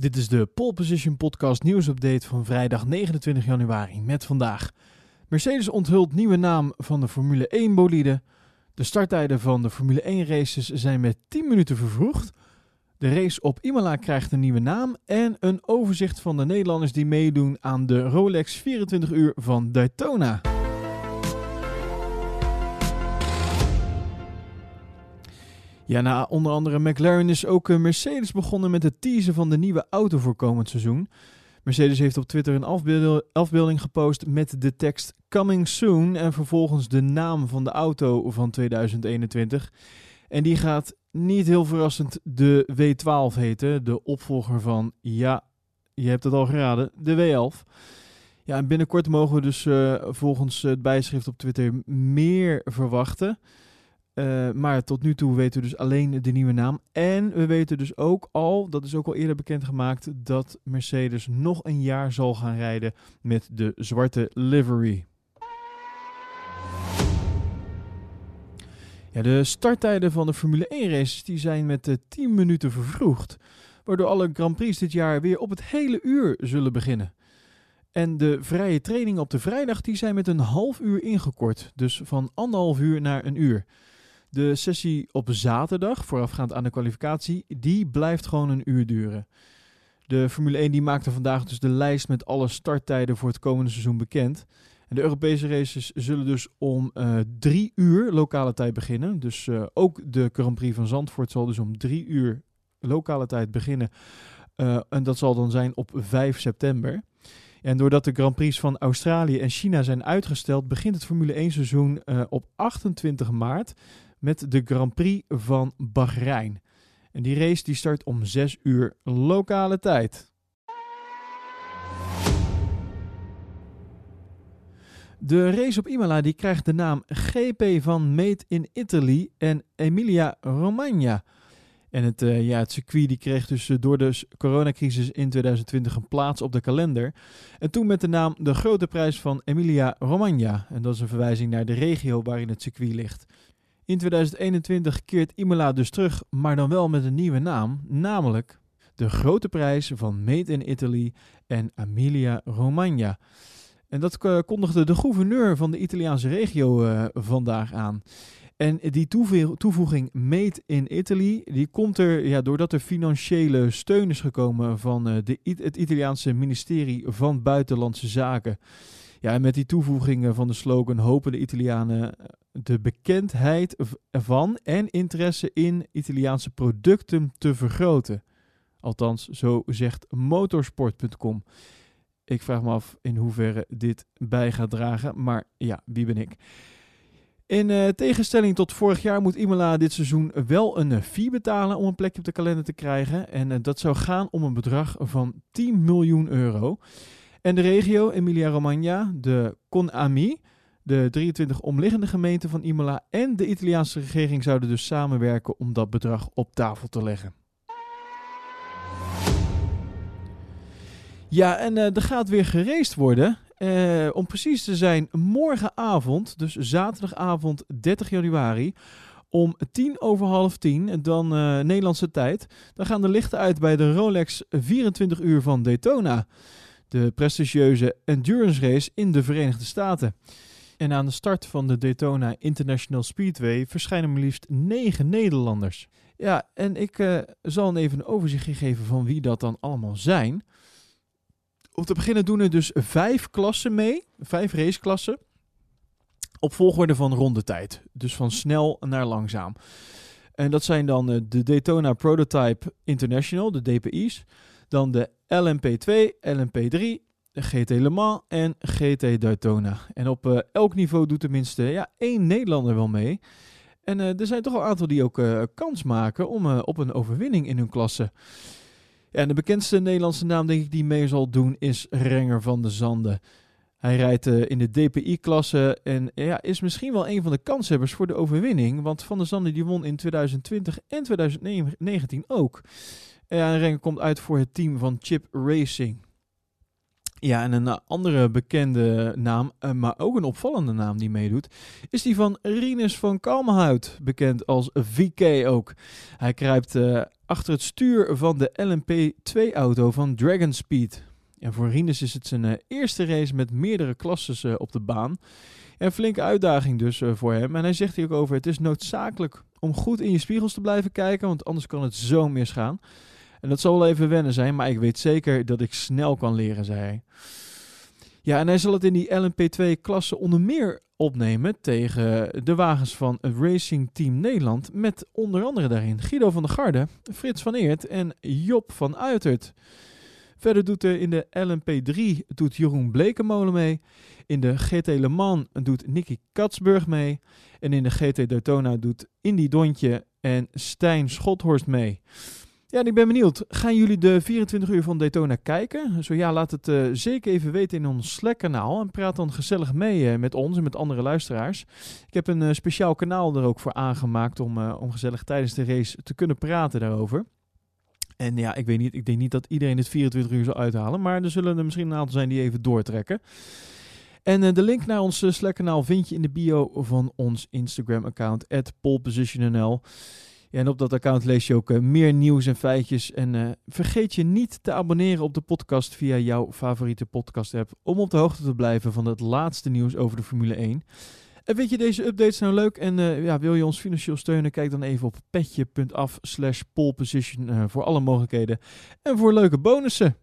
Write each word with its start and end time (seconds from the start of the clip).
Dit 0.00 0.16
is 0.16 0.28
de 0.28 0.46
Pole 0.46 0.72
Position 0.72 1.16
Podcast 1.16 1.62
nieuwsupdate 1.62 2.26
van 2.26 2.44
vrijdag 2.44 2.86
29 2.86 3.46
januari 3.46 4.00
met 4.00 4.24
vandaag. 4.24 4.70
Mercedes 5.28 5.68
onthult 5.68 6.14
nieuwe 6.14 6.36
naam 6.36 6.72
van 6.76 7.00
de 7.00 7.08
Formule 7.08 7.48
1 7.48 7.74
bolide. 7.74 8.22
De 8.74 8.82
starttijden 8.82 9.40
van 9.40 9.62
de 9.62 9.70
Formule 9.70 10.02
1 10.02 10.26
races 10.26 10.68
zijn 10.68 11.00
met 11.00 11.16
10 11.28 11.48
minuten 11.48 11.76
vervroegd. 11.76 12.32
De 12.98 13.14
race 13.14 13.40
op 13.40 13.58
Imola 13.60 13.96
krijgt 13.96 14.32
een 14.32 14.40
nieuwe 14.40 14.60
naam 14.60 14.96
en 15.04 15.36
een 15.40 15.58
overzicht 15.62 16.20
van 16.20 16.36
de 16.36 16.46
Nederlanders 16.46 16.92
die 16.92 17.06
meedoen 17.06 17.56
aan 17.60 17.86
de 17.86 18.02
Rolex 18.02 18.54
24 18.54 19.12
uur 19.12 19.32
van 19.36 19.72
Daytona. 19.72 20.40
Ja, 25.88 26.00
na 26.00 26.26
onder 26.28 26.52
andere 26.52 26.78
McLaren 26.78 27.28
is 27.28 27.46
ook 27.46 27.68
eh, 27.68 27.76
Mercedes 27.76 28.32
begonnen 28.32 28.70
met 28.70 28.82
het 28.82 29.00
teasen 29.00 29.34
van 29.34 29.50
de 29.50 29.58
nieuwe 29.58 29.86
auto 29.90 30.18
voor 30.18 30.34
komend 30.34 30.68
seizoen. 30.68 31.08
Mercedes 31.62 31.98
heeft 31.98 32.16
op 32.16 32.26
Twitter 32.26 32.54
een 32.54 33.22
afbeelding 33.32 33.80
gepost 33.80 34.26
met 34.26 34.60
de 34.60 34.76
tekst 34.76 35.14
Coming 35.28 35.68
Soon 35.68 36.16
en 36.16 36.32
vervolgens 36.32 36.88
de 36.88 37.00
naam 37.00 37.48
van 37.48 37.64
de 37.64 37.70
auto 37.70 38.30
van 38.30 38.50
2021. 38.50 39.72
En 40.28 40.42
die 40.42 40.56
gaat 40.56 40.94
niet 41.10 41.46
heel 41.46 41.64
verrassend 41.64 42.18
de 42.22 42.68
W12 42.72 43.38
heten, 43.38 43.84
de 43.84 44.04
opvolger 44.04 44.60
van, 44.60 44.92
ja, 45.00 45.44
je 45.94 46.08
hebt 46.08 46.24
het 46.24 46.32
al 46.32 46.46
geraden, 46.46 46.90
de 46.94 47.16
W11. 47.16 47.68
Ja, 48.44 48.56
en 48.56 48.66
binnenkort 48.66 49.08
mogen 49.08 49.34
we 49.34 49.40
dus 49.40 49.64
uh, 49.64 49.94
volgens 50.08 50.62
het 50.62 50.82
bijschrift 50.82 51.28
op 51.28 51.38
Twitter 51.38 51.72
meer 51.84 52.60
verwachten. 52.64 53.38
Uh, 54.18 54.50
maar 54.50 54.84
tot 54.84 55.02
nu 55.02 55.14
toe 55.14 55.34
weten 55.34 55.60
we 55.62 55.68
dus 55.68 55.76
alleen 55.76 56.22
de 56.22 56.30
nieuwe 56.32 56.52
naam. 56.52 56.80
En 56.92 57.32
we 57.32 57.46
weten 57.46 57.78
dus 57.78 57.96
ook 57.96 58.28
al, 58.32 58.68
dat 58.68 58.84
is 58.84 58.94
ook 58.94 59.06
al 59.06 59.14
eerder 59.14 59.36
bekendgemaakt, 59.36 60.08
dat 60.14 60.58
Mercedes 60.62 61.26
nog 61.26 61.64
een 61.64 61.82
jaar 61.82 62.12
zal 62.12 62.34
gaan 62.34 62.56
rijden 62.56 62.92
met 63.20 63.48
de 63.52 63.72
zwarte 63.76 64.30
livery. 64.32 65.06
Ja, 69.12 69.22
de 69.22 69.44
starttijden 69.44 70.12
van 70.12 70.26
de 70.26 70.34
Formule 70.34 70.68
1 70.68 70.90
races 70.90 71.24
die 71.24 71.38
zijn 71.38 71.66
met 71.66 71.84
de 71.84 72.00
10 72.08 72.34
minuten 72.34 72.72
vervroegd. 72.72 73.36
Waardoor 73.84 74.06
alle 74.06 74.30
Grand 74.32 74.56
Prix 74.56 74.78
dit 74.78 74.92
jaar 74.92 75.20
weer 75.20 75.38
op 75.38 75.50
het 75.50 75.64
hele 75.64 76.00
uur 76.02 76.38
zullen 76.40 76.72
beginnen. 76.72 77.14
En 77.92 78.16
de 78.16 78.38
vrije 78.40 78.80
trainingen 78.80 79.22
op 79.22 79.30
de 79.30 79.38
vrijdag 79.38 79.80
die 79.80 79.96
zijn 79.96 80.14
met 80.14 80.28
een 80.28 80.38
half 80.38 80.80
uur 80.80 81.02
ingekort. 81.02 81.72
Dus 81.74 82.00
van 82.04 82.30
anderhalf 82.34 82.80
uur 82.80 83.00
naar 83.00 83.24
een 83.24 83.42
uur. 83.42 83.64
De 84.30 84.54
sessie 84.54 85.08
op 85.12 85.28
zaterdag, 85.30 86.04
voorafgaand 86.04 86.52
aan 86.52 86.64
de 86.64 86.70
kwalificatie, 86.70 87.44
die 87.48 87.86
blijft 87.86 88.26
gewoon 88.26 88.48
een 88.48 88.70
uur 88.70 88.86
duren. 88.86 89.26
De 90.06 90.28
Formule 90.28 90.58
1 90.58 90.72
die 90.72 90.82
maakte 90.82 91.10
vandaag 91.10 91.44
dus 91.44 91.58
de 91.58 91.68
lijst 91.68 92.08
met 92.08 92.26
alle 92.26 92.48
starttijden 92.48 93.16
voor 93.16 93.28
het 93.28 93.38
komende 93.38 93.70
seizoen 93.70 93.96
bekend. 93.96 94.46
En 94.88 94.96
de 94.96 95.02
Europese 95.02 95.48
races 95.48 95.90
zullen 95.90 96.26
dus 96.26 96.48
om 96.58 96.90
uh, 96.94 97.18
drie 97.38 97.72
uur 97.74 98.12
lokale 98.12 98.54
tijd 98.54 98.74
beginnen. 98.74 99.18
Dus 99.18 99.46
uh, 99.46 99.62
ook 99.74 100.00
de 100.04 100.30
Grand 100.32 100.54
Prix 100.54 100.76
van 100.76 100.86
Zandvoort 100.86 101.30
zal 101.30 101.46
dus 101.46 101.58
om 101.58 101.78
drie 101.78 102.06
uur 102.06 102.42
lokale 102.80 103.26
tijd 103.26 103.50
beginnen. 103.50 103.90
Uh, 104.56 104.80
en 104.88 105.02
dat 105.02 105.18
zal 105.18 105.34
dan 105.34 105.50
zijn 105.50 105.76
op 105.76 105.90
5 105.94 106.40
september. 106.40 107.02
En 107.62 107.76
doordat 107.76 108.04
de 108.04 108.12
Grand 108.12 108.34
Prix 108.34 108.60
van 108.60 108.78
Australië 108.78 109.38
en 109.38 109.50
China 109.50 109.82
zijn 109.82 110.04
uitgesteld, 110.04 110.68
begint 110.68 110.94
het 110.94 111.04
Formule 111.04 111.32
1 111.32 111.50
seizoen 111.50 112.02
op 112.28 112.46
28 112.56 113.30
maart 113.30 113.74
met 114.20 114.50
de 114.50 114.62
Grand 114.64 114.94
Prix 114.94 115.24
van 115.28 115.72
Bahrein. 115.76 116.60
En 117.12 117.22
die 117.22 117.38
race 117.38 117.62
die 117.62 117.74
start 117.74 118.04
om 118.04 118.24
6 118.24 118.58
uur 118.62 118.96
lokale 119.02 119.78
tijd. 119.78 120.32
De 125.20 125.50
race 125.50 125.78
op 125.78 125.88
Imola 125.88 126.20
die 126.20 126.32
krijgt 126.32 126.64
de 126.64 126.72
naam 126.72 127.02
GP 127.06 127.82
van 127.82 128.14
Made 128.14 128.44
in 128.48 128.68
Italy 128.72 129.28
en 129.38 129.62
Emilia 129.76 130.36
Romagna. 130.40 131.24
En 131.90 132.04
het, 132.04 132.22
uh, 132.22 132.48
ja, 132.48 132.58
het 132.58 132.72
circuit 132.72 133.08
die 133.08 133.16
kreeg 133.16 133.46
dus 133.46 133.70
door 133.80 133.98
de 133.98 134.26
coronacrisis 134.36 135.10
in 135.10 135.30
2020 135.30 135.96
een 135.96 136.08
plaats 136.08 136.42
op 136.42 136.52
de 136.52 136.60
kalender. 136.60 137.14
En 137.58 137.70
toen 137.70 137.86
met 137.86 138.00
de 138.00 138.08
naam 138.08 138.34
de 138.38 138.54
Grote 138.54 138.86
Prijs 138.86 139.20
van 139.20 139.42
Emilia 139.44 139.96
Romagna. 139.98 140.66
En 140.70 140.82
dat 140.82 140.94
is 140.94 141.00
een 141.00 141.08
verwijzing 141.08 141.50
naar 141.50 141.64
de 141.64 141.72
regio 141.72 142.22
waarin 142.22 142.48
het 142.48 142.62
circuit 142.62 142.94
ligt. 142.94 143.26
In 143.88 143.98
2021 143.98 145.04
keert 145.04 145.32
Imola 145.34 145.72
dus 145.72 145.90
terug, 145.90 146.22
maar 146.30 146.56
dan 146.56 146.68
wel 146.68 146.88
met 146.88 147.04
een 147.04 147.14
nieuwe 147.14 147.38
naam, 147.38 147.80
namelijk 147.86 148.58
de 148.94 149.10
Grote 149.10 149.48
Prijs 149.48 149.92
van 149.94 150.24
Made 150.24 150.52
in 150.52 150.70
Italy 150.70 151.12
en 151.46 151.72
Emilia 151.74 152.40
Romagna. 152.44 153.18
En 153.88 154.00
dat 154.00 154.24
eh, 154.24 154.38
kondigde 154.46 154.84
de 154.84 154.94
gouverneur 154.94 155.56
van 155.56 155.70
de 155.70 155.78
Italiaanse 155.78 156.28
regio 156.28 156.84
uh, 156.84 157.04
vandaag 157.12 157.72
aan. 157.72 158.02
En 158.56 158.78
die 158.82 159.08
toevoeging 159.56 160.12
Made 160.12 160.62
in 160.66 160.96
Italy, 160.96 161.40
die 161.44 161.66
komt 161.66 161.98
er 161.98 162.26
ja, 162.26 162.42
doordat 162.42 162.72
er 162.72 162.80
financiële 162.80 163.70
steun 163.70 164.10
is 164.10 164.20
gekomen 164.20 164.78
van 164.78 165.08
uh, 165.08 165.16
de, 165.24 165.38
het 165.42 165.76
Italiaanse 165.76 166.32
ministerie 166.32 167.04
van 167.06 167.42
Buitenlandse 167.42 168.08
Zaken. 168.08 168.58
Ja, 169.20 169.32
en 169.32 169.40
met 169.40 169.54
die 169.54 169.66
toevoegingen 169.66 170.34
van 170.34 170.46
de 170.46 170.52
slogan 170.52 170.98
hopen 170.98 171.32
de 171.32 171.38
Italianen 171.38 172.14
de 172.52 172.80
bekendheid 172.80 173.76
van 174.10 174.58
en 174.62 174.88
interesse 174.90 175.50
in 175.54 175.86
Italiaanse 175.92 176.50
producten 176.50 177.32
te 177.38 177.54
vergroten. 177.54 178.22
Althans, 178.80 179.28
zo 179.28 179.62
zegt 179.66 180.06
motorsport.com. 180.10 181.42
Ik 182.24 182.42
vraag 182.42 182.62
me 182.62 182.70
af 182.70 182.96
in 183.00 183.16
hoeverre 183.16 183.64
dit 183.68 184.06
bij 184.16 184.52
gaat 184.52 184.70
dragen, 184.70 185.22
maar 185.22 185.44
ja, 185.56 185.82
wie 185.84 186.06
ben 186.06 186.16
ik? 186.16 186.36
In 187.46 187.68
uh, 187.68 187.88
tegenstelling 187.88 188.54
tot 188.54 188.72
vorig 188.72 189.02
jaar 189.02 189.22
moet 189.22 189.36
Imola 189.36 189.76
dit 189.76 189.92
seizoen 189.92 190.32
wel 190.46 190.78
een 190.78 191.02
fee 191.02 191.30
betalen 191.30 191.78
om 191.78 191.86
een 191.86 191.94
plekje 191.94 192.18
op 192.18 192.24
de 192.24 192.32
kalender 192.32 192.64
te 192.64 192.72
krijgen. 192.72 193.28
En 193.28 193.50
uh, 193.50 193.56
dat 193.62 193.78
zou 193.78 193.94
gaan 193.94 194.28
om 194.30 194.42
een 194.42 194.54
bedrag 194.54 194.96
van 194.98 195.34
10 195.50 195.84
miljoen 195.84 196.28
euro. 196.28 196.78
En 197.42 197.54
de 197.54 197.60
regio 197.60 198.10
Emilia-Romagna, 198.10 199.12
de 199.14 199.56
CONAMI, 199.68 200.40
de 200.82 201.08
23 201.10 201.60
omliggende 201.60 202.06
gemeenten 202.06 202.50
van 202.50 202.62
Imola 202.62 203.04
en 203.10 203.36
de 203.36 203.46
Italiaanse 203.46 204.00
regering 204.00 204.42
zouden 204.42 204.68
dus 204.68 204.86
samenwerken 204.86 205.58
om 205.58 205.72
dat 205.72 205.90
bedrag 205.90 206.28
op 206.34 206.54
tafel 206.54 206.88
te 206.88 207.02
leggen. 207.02 207.34
Ja, 211.28 211.56
en 211.56 211.76
uh, 211.76 211.96
er 211.96 212.02
gaat 212.02 212.28
weer 212.28 212.44
gereest 212.44 212.94
worden. 212.94 213.38
Uh, 213.58 214.08
om 214.12 214.26
precies 214.26 214.64
te 214.64 214.76
zijn, 214.76 215.08
morgenavond, 215.12 216.38
dus 216.38 216.54
zaterdagavond 216.54 217.64
30 217.80 218.10
januari, 218.10 218.72
om 219.28 219.56
tien 219.72 220.00
over 220.00 220.26
half 220.26 220.56
tien, 220.56 221.02
dan 221.02 221.34
uh, 221.34 221.60
Nederlandse 221.60 222.10
tijd, 222.10 222.46
dan 222.74 222.86
gaan 222.86 223.02
de 223.02 223.08
lichten 223.08 223.38
uit 223.38 223.58
bij 223.58 223.76
de 223.76 223.92
Rolex 223.94 224.42
24 224.50 225.20
uur 225.20 225.42
van 225.42 225.62
Daytona. 225.62 226.26
De 226.88 227.10
prestigieuze 227.14 227.96
endurance 228.04 228.60
race 228.60 228.90
in 228.94 229.12
de 229.12 229.22
Verenigde 229.22 229.64
Staten. 229.64 230.14
En 230.76 230.92
aan 230.92 231.04
de 231.04 231.10
start 231.10 231.46
van 231.46 231.66
de 231.66 231.78
Daytona 231.78 232.34
International 232.38 233.02
Speedway 233.02 233.66
verschijnen 233.66 234.12
maar 234.12 234.22
liefst 234.22 234.46
negen 234.48 235.08
Nederlanders. 235.08 235.88
Ja, 236.16 236.48
en 236.54 236.76
ik 236.76 236.98
uh, 236.98 237.18
zal 237.42 237.76
even 237.76 237.98
een 237.98 238.04
overzichtje 238.04 238.54
geven 238.54 238.84
van 238.84 239.04
wie 239.04 239.20
dat 239.20 239.40
dan 239.40 239.56
allemaal 239.60 239.96
zijn. 239.96 240.44
Om 241.72 241.84
te 241.84 241.94
beginnen 241.94 242.24
doen 242.24 242.40
er 242.40 242.50
dus 242.50 242.70
vijf 242.74 243.30
klassen 243.30 243.74
mee, 243.74 244.06
vijf 244.18 244.52
raceklassen. 244.52 245.18
Op 246.40 246.52
volgorde 246.52 246.94
van 246.94 247.14
rondetijd. 247.14 247.82
Dus 247.92 248.14
van 248.14 248.30
snel 248.30 248.76
naar 248.80 249.06
langzaam. 249.06 249.54
En 250.34 250.50
dat 250.50 250.64
zijn 250.64 250.86
dan 250.86 251.10
uh, 251.10 251.20
de 251.24 251.42
Daytona 251.42 251.92
Prototype 251.92 252.74
International, 252.84 253.52
de 253.52 253.62
DPI's. 253.62 254.24
Dan 254.68 254.90
de 254.90 255.10
LMP2, 255.34 255.92
LMP3, 256.20 257.06
GT 257.32 257.70
Le 257.70 257.90
Mans 257.90 258.20
en 258.28 258.54
GT 258.58 259.20
Daytona. 259.20 259.78
En 259.94 260.08
op 260.08 260.26
uh, 260.26 260.38
elk 260.52 260.74
niveau 260.74 261.06
doet 261.06 261.20
tenminste 261.20 261.62
ja, 261.62 261.90
één 261.96 262.26
Nederlander 262.26 262.74
wel 262.74 262.88
mee. 262.88 263.20
En 263.84 263.98
uh, 263.98 264.20
er 264.20 264.26
zijn 264.26 264.42
toch 264.42 264.54
al 264.54 264.60
een 264.60 264.66
aantal 264.66 264.86
die 264.86 265.04
ook 265.04 265.18
uh, 265.18 265.42
kans 265.54 265.82
maken 265.82 266.28
om 266.28 266.58
op 266.58 266.78
een 266.78 266.92
overwinning 266.92 267.46
in 267.46 267.58
hun 267.58 267.68
klasse. 267.68 268.12
En 269.10 269.28
de 269.28 269.34
bekendste 269.34 269.80
Nederlandse 269.80 270.26
naam 270.26 270.46
denk 270.46 270.62
ik 270.62 270.70
die 270.70 270.84
mee 270.84 271.08
zal 271.08 271.30
doen 271.30 271.56
is 271.58 271.86
Renger 271.90 272.42
van 272.42 272.62
de 272.62 272.70
Zanden. 272.70 273.20
Hij 273.78 273.96
rijdt 273.96 274.26
in 274.26 274.58
de 274.58 274.70
DPI-klasse 274.70 275.78
en 275.82 276.10
ja, 276.14 276.42
is 276.42 276.60
misschien 276.60 276.92
wel 276.92 277.08
een 277.08 277.22
van 277.22 277.32
de 277.32 277.38
kanshebbers 277.38 277.94
voor 277.94 278.06
de 278.06 278.14
overwinning. 278.14 278.82
Want 278.82 279.02
Van 279.02 279.18
der 279.18 279.26
Zanden 279.26 279.54
die 279.54 279.64
won 279.64 279.84
in 279.84 279.96
2020 279.96 280.78
en 280.88 281.02
2019 281.02 282.24
ook. 282.26 282.60
En 283.28 283.58
Renger 283.58 283.78
komt 283.78 283.98
uit 283.98 284.20
voor 284.20 284.38
het 284.38 284.54
team 284.54 284.78
van 284.78 284.96
Chip 285.00 285.26
Racing. 285.32 286.06
Ja, 287.20 287.42
en 287.42 287.52
een 287.52 287.66
eh, 287.68 287.76
andere 287.86 288.30
bekende 288.30 289.14
naam, 289.16 289.52
eh, 289.58 289.72
maar 289.72 289.94
ook 289.96 290.16
een 290.16 290.24
opvallende 290.24 290.72
naam 290.72 290.98
die 290.98 291.10
meedoet, 291.10 291.48
is 291.90 292.02
die 292.02 292.14
van 292.14 292.38
Rinus 292.42 292.98
van 292.98 293.20
Kalmhout, 293.20 293.98
bekend 294.02 294.46
als 294.46 294.70
VK 294.74 295.46
ook. 295.46 295.74
Hij 296.16 296.34
kruipt 296.34 296.74
uh, 296.74 297.02
achter 297.26 297.52
het 297.52 297.62
stuur 297.62 298.16
van 298.16 298.38
de 298.38 298.52
LMP2-auto 298.62 299.90
van 299.90 300.14
Dragon 300.14 300.52
Speed. 300.52 301.04
En 301.38 301.52
voor 301.52 301.70
Rinus 301.70 302.02
is 302.02 302.14
het 302.14 302.26
zijn 302.26 302.60
eerste 302.68 303.04
race 303.04 303.34
met 303.34 303.50
meerdere 303.50 303.94
klasses 303.94 304.44
op 304.44 304.72
de 304.72 304.80
baan. 304.80 305.16
Een 305.78 305.92
flinke 305.92 306.22
uitdaging 306.22 306.78
dus 306.78 307.02
voor 307.14 307.32
hem. 307.32 307.56
En 307.56 307.62
hij 307.62 307.72
zegt 307.72 307.96
hier 307.96 308.04
ook 308.04 308.12
over: 308.12 308.34
het 308.34 308.46
is 308.46 308.58
noodzakelijk 308.58 309.42
om 309.58 309.74
goed 309.74 310.00
in 310.00 310.10
je 310.10 310.18
spiegels 310.18 310.52
te 310.52 310.60
blijven 310.60 310.92
kijken, 310.92 311.28
want 311.28 311.44
anders 311.44 311.66
kan 311.66 311.82
het 311.82 311.94
zo 311.94 312.28
misgaan. 312.28 312.80
En 313.40 313.48
dat 313.48 313.60
zal 313.60 313.78
wel 313.78 313.88
even 313.88 314.08
wennen 314.08 314.32
zijn, 314.32 314.54
maar 314.54 314.70
ik 314.70 314.78
weet 314.78 314.98
zeker 314.98 315.44
dat 315.44 315.60
ik 315.60 315.74
snel 315.74 316.16
kan 316.16 316.34
leren, 316.34 316.64
zei 316.64 316.78
hij. 316.78 317.02
Ja, 318.22 318.38
en 318.38 318.46
hij 318.46 318.58
zal 318.58 318.72
het 318.72 318.84
in 318.84 318.92
die 318.92 319.08
LMP2-klasse 319.10 320.18
onder 320.18 320.40
meer 320.40 320.80
opnemen 320.96 321.60
tegen 321.60 322.44
de 322.44 322.54
wagens 322.54 322.96
van 322.96 323.18
Racing 323.20 323.90
Team 323.92 324.20
Nederland. 324.20 324.70
Met 324.72 325.06
onder 325.12 325.42
andere 325.44 325.68
daarin 325.68 326.00
Guido 326.00 326.30
van 326.30 326.42
der 326.42 326.50
Garde, 326.50 326.88
Frits 327.12 327.42
van 327.42 327.54
Eert 327.54 327.86
en 327.86 328.14
Job 328.20 328.72
van 328.72 328.96
Uitert. 328.96 329.52
Verder 330.36 330.64
doet 330.64 330.84
er 330.84 331.00
in 331.00 331.10
de 331.10 331.26
LMP3 331.30 332.26
doet 332.34 332.56
Jeroen 332.56 332.90
Blekemolen 332.90 333.52
mee. 333.52 333.80
In 334.26 334.40
de 334.40 334.58
GT 334.58 334.86
Le 334.86 335.08
Mans 335.08 335.46
doet 335.52 335.86
Nicky 335.86 336.16
Katsburg 336.32 336.86
mee. 336.86 337.20
En 337.60 337.72
in 337.72 337.82
de 337.82 337.90
GT 337.90 338.28
Daytona 338.28 338.76
doet 338.76 339.06
Indy 339.20 339.48
Dontje 339.48 340.04
en 340.20 340.48
Stijn 340.52 341.10
Schothorst 341.10 341.66
mee. 341.66 342.00
Ja, 342.70 342.84
ik 342.84 342.94
ben 342.94 343.06
benieuwd. 343.06 343.44
Gaan 343.48 343.76
jullie 343.76 343.98
de 343.98 344.20
24 344.20 344.68
uur 344.68 344.82
van 344.82 344.98
Daytona 344.98 345.36
kijken? 345.36 346.04
Zo 346.04 346.14
ja, 346.14 346.32
laat 346.32 346.50
het 346.50 346.68
uh, 346.68 346.88
zeker 346.92 347.32
even 347.32 347.52
weten 347.52 347.78
in 347.78 347.86
ons 347.86 348.14
Slack-kanaal. 348.14 348.80
En 348.80 348.90
praat 348.90 349.16
dan 349.16 349.32
gezellig 349.32 349.72
mee 349.72 350.12
uh, 350.12 350.18
met 350.18 350.34
ons 350.34 350.56
en 350.56 350.62
met 350.62 350.76
andere 350.76 351.02
luisteraars. 351.02 351.64
Ik 352.06 352.14
heb 352.14 352.26
een 352.26 352.40
uh, 352.40 352.52
speciaal 352.52 352.94
kanaal 352.94 353.36
er 353.36 353.44
ook 353.44 353.60
voor 353.60 353.72
aangemaakt 353.72 354.40
om, 354.40 354.70
om 354.70 354.90
gezellig 354.90 355.22
tijdens 355.22 355.54
de 355.54 355.64
race 355.64 356.02
te 356.02 356.14
kunnen 356.14 356.38
praten 356.38 356.80
daarover. 356.80 357.24
En 358.16 358.36
ja, 358.36 358.54
ik 358.54 358.66
weet 358.66 358.78
niet, 358.78 358.94
ik 358.94 359.04
denk 359.04 359.18
niet 359.18 359.30
dat 359.30 359.46
iedereen 359.48 359.76
het 359.76 359.88
24 359.88 360.32
uur 360.32 360.44
zal 360.44 360.56
uithalen. 360.56 361.00
Maar 361.00 361.22
er 361.22 361.30
zullen 361.30 361.58
er 361.58 361.64
misschien 361.64 361.90
een 361.90 361.98
aantal 361.98 362.14
zijn 362.14 362.28
die 362.28 362.40
even 362.40 362.62
doortrekken. 362.62 363.20
En 364.22 364.54
de 364.54 364.62
link 364.62 364.86
naar 364.86 365.00
ons 365.00 365.24
Slack-kanaal 365.28 365.82
vind 365.82 366.08
je 366.08 366.14
in 366.14 366.22
de 366.22 366.30
bio 366.30 366.70
van 366.74 367.12
ons 367.16 367.46
Instagram-account, 367.50 368.46
polepositionnl. 368.80 369.82
En 370.50 370.68
op 370.68 370.78
dat 370.78 370.92
account 370.92 371.24
lees 371.24 371.46
je 371.46 371.54
ook 371.54 371.70
uh, 371.70 371.78
meer 371.78 372.12
nieuws 372.12 372.46
en 372.46 372.56
feitjes. 372.56 373.12
En 373.12 373.34
uh, 373.34 373.50
vergeet 373.66 374.14
je 374.14 374.22
niet 374.22 374.58
te 374.62 374.72
abonneren 374.72 375.24
op 375.24 375.34
de 375.34 375.40
podcast 375.40 375.94
via 375.94 376.16
jouw 376.18 376.52
favoriete 376.52 377.06
podcast 377.06 377.54
app. 377.54 377.70
Om 377.82 377.98
op 377.98 378.10
de 378.10 378.16
hoogte 378.16 378.42
te 378.42 378.54
blijven 378.54 378.92
van 378.92 379.06
het 379.06 379.20
laatste 379.20 379.70
nieuws 379.70 379.96
over 379.96 380.16
de 380.16 380.22
Formule 380.22 380.54
1. 380.54 380.82
En 381.44 381.56
vind 381.56 381.70
je 381.70 381.78
deze 381.78 382.06
updates 382.06 382.38
nou 382.38 382.54
leuk 382.54 382.76
en 382.76 382.98
uh, 382.98 383.24
ja, 383.24 383.38
wil 383.38 383.54
je 383.54 383.66
ons 383.66 383.80
financieel 383.80 384.16
steunen? 384.16 384.50
Kijk 384.50 384.70
dan 384.70 384.82
even 384.82 385.06
op 385.06 385.16
petje.af 385.30 386.18
slash 386.20 386.60
poleposition 386.72 387.68
voor 387.68 387.84
alle 387.84 388.00
mogelijkheden. 388.00 388.58
En 389.02 389.18
voor 389.18 389.32
leuke 389.32 389.58
bonussen. 389.58 390.16